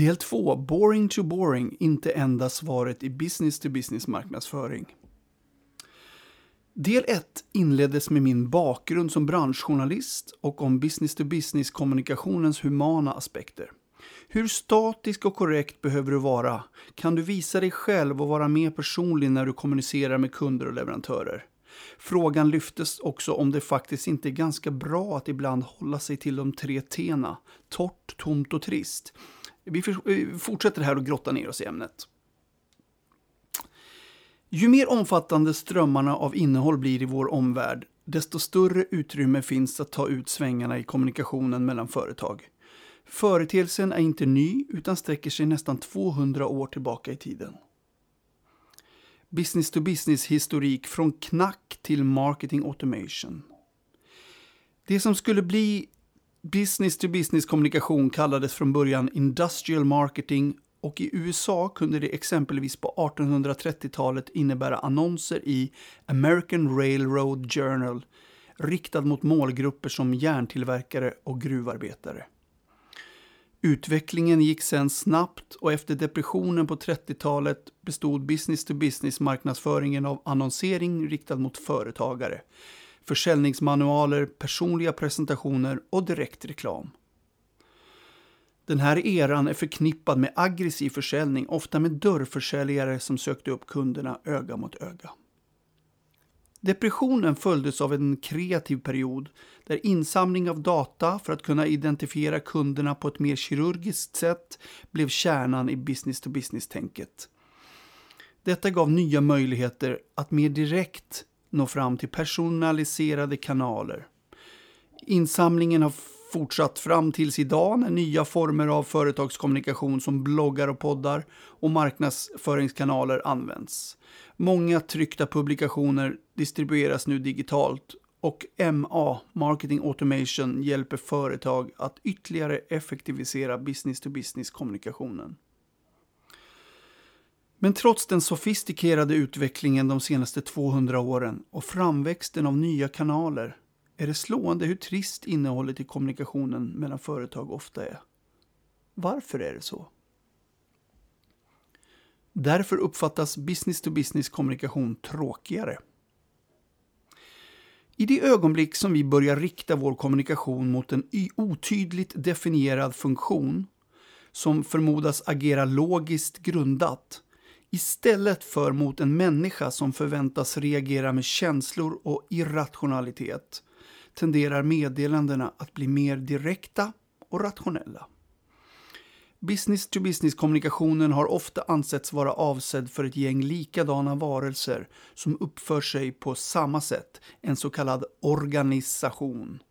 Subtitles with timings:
[0.00, 4.96] Del 2, Boring to boring, inte enda svaret i business to business marknadsföring.
[6.74, 13.12] Del 1 inleddes med min bakgrund som branschjournalist och om business to business kommunikationens humana
[13.12, 13.70] aspekter.
[14.28, 16.64] Hur statisk och korrekt behöver du vara?
[16.94, 20.74] Kan du visa dig själv och vara mer personlig när du kommunicerar med kunder och
[20.74, 21.44] leverantörer?
[21.98, 26.36] Frågan lyftes också om det faktiskt inte är ganska bra att ibland hålla sig till
[26.36, 27.36] de tre T'na,
[27.68, 29.12] torrt, tomt och trist.
[29.70, 32.08] Vi eh, fortsätter här och grottar ner oss i ämnet.
[34.48, 39.92] Ju mer omfattande strömmarna av innehåll blir i vår omvärld, desto större utrymme finns att
[39.92, 42.48] ta ut svängarna i kommunikationen mellan företag.
[43.06, 47.54] Företeelsen är inte ny utan sträcker sig nästan 200 år tillbaka i tiden.
[49.28, 53.42] Business to business historik från knack till marketing automation.
[54.86, 55.88] Det som skulle bli
[56.42, 62.76] business to business kommunikation kallades från början industrial marketing och i USA kunde det exempelvis
[62.76, 65.72] på 1830-talet innebära annonser i
[66.06, 68.06] American Railroad Journal
[68.58, 72.24] riktad mot målgrupper som järntillverkare och gruvarbetare.
[73.62, 80.22] Utvecklingen gick sen snabbt och efter depressionen på 30-talet bestod business to business marknadsföringen av
[80.24, 82.40] annonsering riktad mot företagare,
[83.10, 86.90] försäljningsmanualer, personliga presentationer och direktreklam.
[88.64, 94.20] Den här eran är förknippad med aggressiv försäljning, ofta med dörrförsäljare som sökte upp kunderna
[94.24, 95.10] öga mot öga.
[96.60, 99.28] Depressionen följdes av en kreativ period
[99.66, 104.58] där insamling av data för att kunna identifiera kunderna på ett mer kirurgiskt sätt
[104.90, 107.28] blev kärnan i business-to-business-tänket.
[108.42, 114.06] Detta gav nya möjligheter att mer direkt nå fram till personaliserade kanaler.
[115.06, 115.92] Insamlingen har
[116.32, 123.22] fortsatt fram tills idag när nya former av företagskommunikation som bloggar och poddar och marknadsföringskanaler
[123.24, 123.96] används.
[124.36, 133.58] Många tryckta publikationer distribueras nu digitalt och MA, Marketing Automation, hjälper företag att ytterligare effektivisera
[133.58, 135.36] business-to-business-kommunikationen.
[137.62, 143.56] Men trots den sofistikerade utvecklingen de senaste 200 åren och framväxten av nya kanaler
[143.96, 148.00] är det slående hur trist innehållet i kommunikationen mellan företag ofta är.
[148.94, 149.88] Varför är det så?
[152.32, 155.78] Därför uppfattas business-to-business kommunikation tråkigare.
[157.96, 161.04] I det ögonblick som vi börjar rikta vår kommunikation mot en
[161.36, 163.66] otydligt definierad funktion
[164.32, 167.22] som förmodas agera logiskt grundat
[167.70, 173.62] istället för mot en människa som förväntas reagera med känslor och irrationalitet
[174.14, 176.92] tenderar meddelandena att bli mer direkta
[177.28, 178.06] och rationella.
[179.40, 186.34] Business-to-business-kommunikationen har ofta ansetts vara avsedd för ett gäng likadana varelser som uppför sig på
[186.34, 189.62] samma sätt, en så kallad organisation.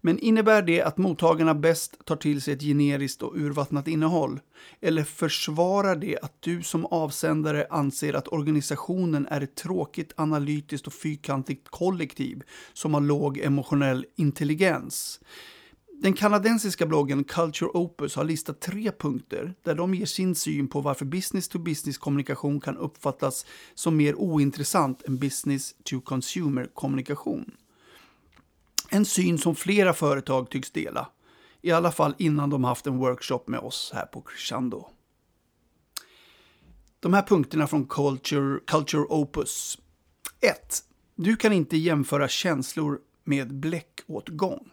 [0.00, 4.40] Men innebär det att mottagarna bäst tar till sig ett generiskt och urvattnat innehåll?
[4.80, 10.92] Eller försvarar det att du som avsändare anser att organisationen är ett tråkigt, analytiskt och
[10.92, 15.20] fyrkantigt kollektiv som har låg emotionell intelligens?
[16.02, 20.80] Den kanadensiska bloggen Culture Opus har listat tre punkter där de ger sin syn på
[20.80, 27.50] varför business-to-business-kommunikation kan uppfattas som mer ointressant än business-to-consumer-kommunikation.
[28.92, 31.08] En syn som flera företag tycks dela,
[31.62, 34.88] i alla fall innan de haft en workshop med oss här på Crescendo.
[37.00, 39.78] De här punkterna från Culture, Culture Opus.
[40.40, 40.84] 1.
[41.14, 44.70] Du kan inte jämföra känslor med bläckåtgång.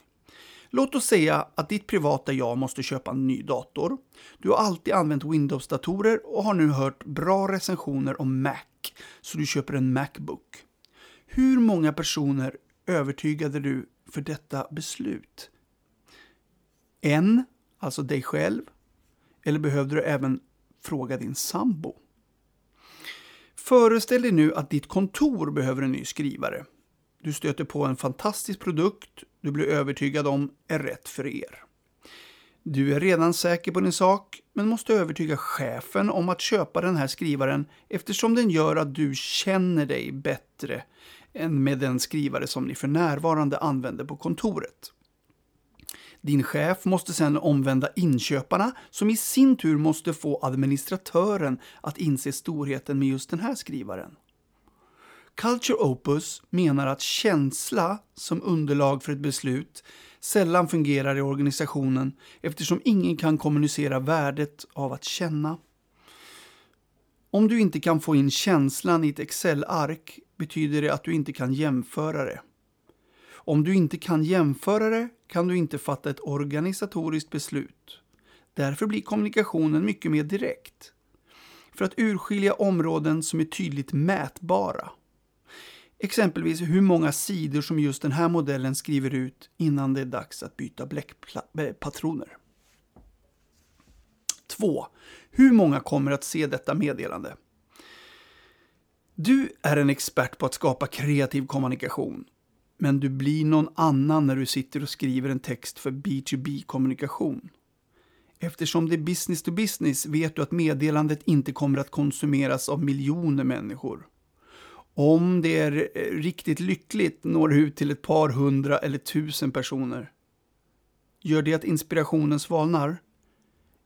[0.70, 3.98] Låt oss säga att ditt privata jag måste köpa en ny dator.
[4.38, 8.56] Du har alltid använt Windows-datorer och har nu hört bra recensioner om Mac,
[9.22, 10.64] så du köper en Macbook.
[11.26, 15.50] Hur många personer övertygade du för detta beslut?
[17.02, 17.44] En,
[17.80, 18.62] alltså dig själv,
[19.44, 20.40] eller behövde du även
[20.84, 21.96] fråga din sambo?
[23.56, 26.66] Föreställ dig nu att ditt kontor behöver en ny skrivare.
[27.22, 31.64] Du stöter på en fantastisk produkt du blir övertygad om är rätt för er.
[32.64, 36.96] Du är redan säker på din sak, men måste övertyga chefen om att köpa den
[36.96, 40.84] här skrivaren eftersom den gör att du känner dig bättre
[41.38, 44.94] än med den skrivare som ni för närvarande använder på kontoret.
[46.22, 52.32] Din chef måste sedan omvända inköparna som i sin tur måste få administratören att inse
[52.32, 54.16] storheten med just den här skrivaren.
[55.36, 59.84] Culture Opus menar att känsla som underlag för ett beslut
[60.20, 65.58] sällan fungerar i organisationen eftersom ingen kan kommunicera värdet av att känna.
[67.32, 71.34] Om du inte kan få in känslan i ett Excel-ark betyder det att du inte
[71.34, 72.42] kan jämföra det.
[73.34, 78.02] Om du inte kan jämföra det kan du inte fatta ett organisatoriskt beslut.
[78.54, 80.94] Därför blir kommunikationen mycket mer direkt.
[81.74, 84.90] För att urskilja områden som är tydligt mätbara.
[86.00, 90.44] Exempelvis hur många sidor som just den här modellen skriver ut innan det är dags
[90.44, 90.86] att byta
[91.54, 92.28] bläckpatroner.
[92.28, 92.38] Eh,
[94.48, 94.88] 2.
[95.32, 97.36] Hur många kommer att se detta meddelande?
[99.20, 102.26] Du är en expert på att skapa kreativ kommunikation.
[102.78, 107.50] Men du blir någon annan när du sitter och skriver en text för B2B-kommunikation.
[108.40, 112.84] Eftersom det är business to business vet du att meddelandet inte kommer att konsumeras av
[112.84, 114.08] miljoner människor.
[114.94, 119.52] Om det är eh, riktigt lyckligt når det ut till ett par hundra eller tusen
[119.52, 120.12] personer.
[121.22, 122.98] Gör det att inspirationen svalnar?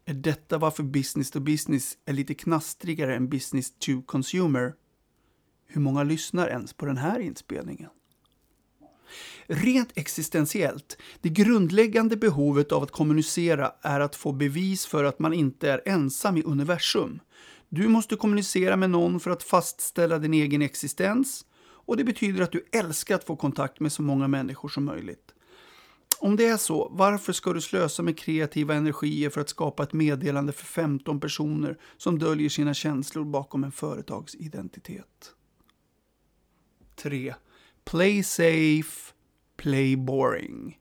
[0.05, 4.73] Är detta varför business to business är lite knastrigare än business to consumer?
[5.73, 7.89] Hur många lyssnar ens på den här inspelningen?
[9.45, 15.33] Rent existentiellt, det grundläggande behovet av att kommunicera är att få bevis för att man
[15.33, 17.19] inte är ensam i universum.
[17.69, 22.51] Du måste kommunicera med någon för att fastställa din egen existens och det betyder att
[22.51, 25.33] du älskar att få kontakt med så många människor som möjligt.
[26.19, 29.93] Om det är så, varför ska du slösa med kreativa energier för att skapa ett
[29.93, 35.33] meddelande för 15 personer som döljer sina känslor bakom en företagsidentitet?
[37.01, 37.33] 3.
[37.85, 39.13] Play safe,
[39.57, 40.77] play boring.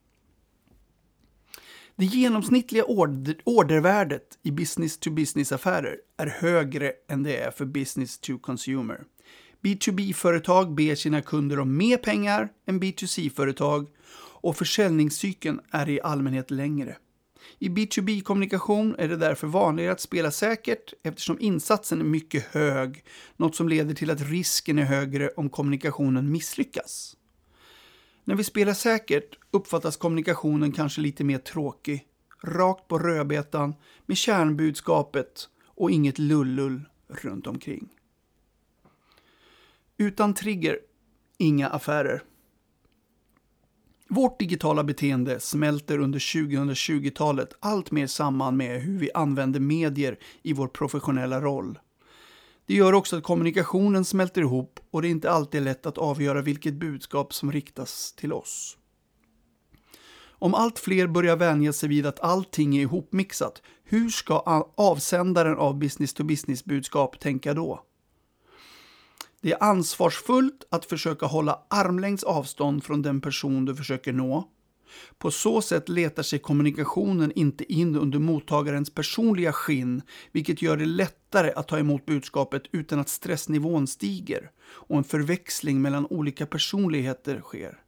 [1.97, 9.05] Det genomsnittliga order ordervärdet i business-to-business-affärer är högre än det är för business-to-consumer.
[9.63, 13.89] B2B-företag ber sina kunder om mer pengar än B2C-företag
[14.43, 16.97] och försäljningscykeln är i allmänhet längre.
[17.63, 23.05] I B2B-kommunikation är det därför vanligare att spela säkert eftersom insatsen är mycket hög,
[23.37, 27.17] något som leder till att risken är högre om kommunikationen misslyckas.
[28.25, 32.07] När vi spelar säkert uppfattas kommunikationen kanske lite mer tråkig,
[32.43, 33.75] rakt på rödbetan
[34.07, 37.89] med kärnbudskapet och inget lullull runt omkring.
[39.97, 40.79] Utan trigger,
[41.39, 42.23] inga affärer.
[44.13, 50.53] Vårt digitala beteende smälter under 2020-talet allt mer samman med hur vi använder medier i
[50.53, 51.79] vår professionella roll.
[52.67, 56.43] Det gör också att kommunikationen smälter ihop och det är inte alltid lätt att avgöra
[56.43, 58.77] vilket budskap som riktas till oss.
[60.23, 65.79] Om allt fler börjar vänja sig vid att allting är ihopmixat, hur ska avsändaren av
[65.79, 67.85] business-to-business-budskap tänka då?
[69.41, 74.49] Det är ansvarsfullt att försöka hålla armlängds avstånd från den person du försöker nå.
[75.19, 80.03] På så sätt letar sig kommunikationen inte in under mottagarens personliga skinn,
[80.33, 85.83] vilket gör det lättare att ta emot budskapet utan att stressnivån stiger och en förväxling
[85.83, 87.79] mellan olika personligheter sker.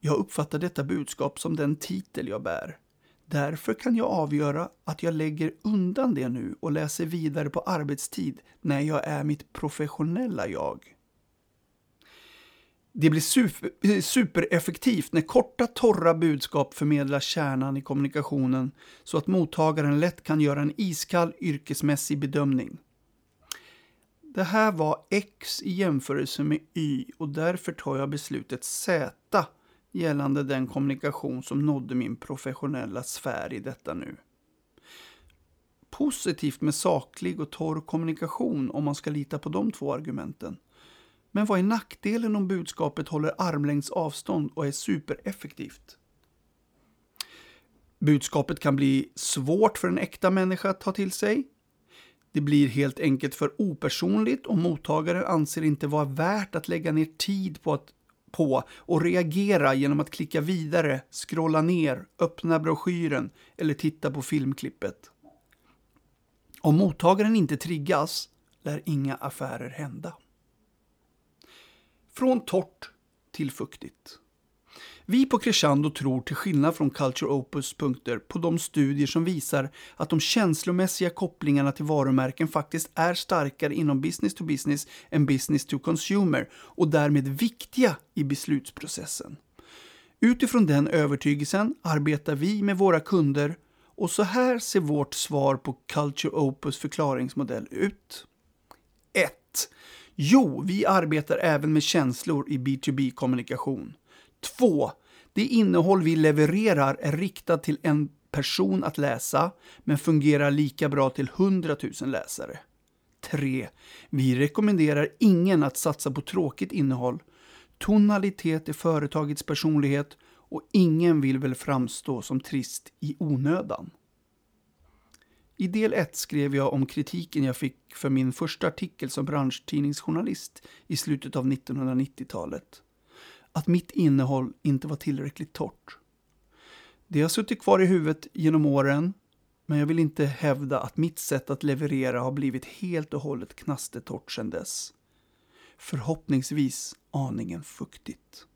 [0.00, 2.78] Jag uppfattar detta budskap som den titel jag bär.
[3.30, 8.40] Därför kan jag avgöra att jag lägger undan det nu och läser vidare på arbetstid
[8.60, 10.94] när jag är mitt professionella jag.
[12.92, 18.72] Det blir super, supereffektivt när korta, torra budskap förmedlar kärnan i kommunikationen
[19.04, 22.78] så att mottagaren lätt kan göra en iskall yrkesmässig bedömning.
[24.34, 29.12] Det här var X i jämförelse med Y och därför tar jag beslutet Z
[29.92, 34.16] gällande den kommunikation som nådde min professionella sfär i detta nu.
[35.90, 40.56] Positivt med saklig och torr kommunikation om man ska lita på de två argumenten.
[41.30, 45.98] Men vad är nackdelen om budskapet håller armlängds avstånd och är supereffektivt?
[47.98, 51.48] Budskapet kan bli svårt för en äkta människa att ta till sig.
[52.32, 57.08] Det blir helt enkelt för opersonligt och mottagaren anser inte vara värt att lägga ner
[57.18, 57.92] tid på att
[58.32, 65.10] på och reagera genom att klicka vidare, scrolla ner, öppna broschyren eller titta på filmklippet.
[66.60, 68.28] Om mottagaren inte triggas
[68.62, 70.16] lär inga affärer hända.
[72.12, 72.90] Från torrt
[73.30, 74.18] till fuktigt.
[75.10, 79.70] Vi på Crescendo tror till skillnad från Culture Opus punkter på de studier som visar
[79.96, 85.66] att de känslomässiga kopplingarna till varumärken faktiskt är starkare inom business to business än business
[85.66, 89.36] to consumer och därmed viktiga i beslutsprocessen.
[90.20, 93.56] Utifrån den övertygelsen arbetar vi med våra kunder
[93.96, 98.26] och så här ser vårt svar på Culture Opus förklaringsmodell ut.
[99.12, 99.32] 1.
[100.14, 103.94] Jo, vi arbetar även med känslor i B2B-kommunikation.
[104.40, 104.92] 2.
[105.32, 111.10] Det innehåll vi levererar är riktat till en person att läsa, men fungerar lika bra
[111.10, 112.58] till 100 000 läsare.
[113.20, 113.68] 3.
[114.10, 117.22] Vi rekommenderar ingen att satsa på tråkigt innehåll.
[117.78, 120.16] Tonalitet är företagets personlighet
[120.50, 123.90] och ingen vill väl framstå som trist i onödan.
[125.56, 130.62] I del 1 skrev jag om kritiken jag fick för min första artikel som branschtidningsjournalist
[130.86, 132.82] i slutet av 1990-talet.
[133.58, 135.98] Att mitt innehåll inte var tillräckligt torrt.
[137.08, 139.14] Det har suttit kvar i huvudet genom åren,
[139.66, 143.54] men jag vill inte hävda att mitt sätt att leverera har blivit helt och hållet
[143.54, 144.94] knastertorrt sedan dess.
[145.78, 148.46] Förhoppningsvis aningen fuktigt.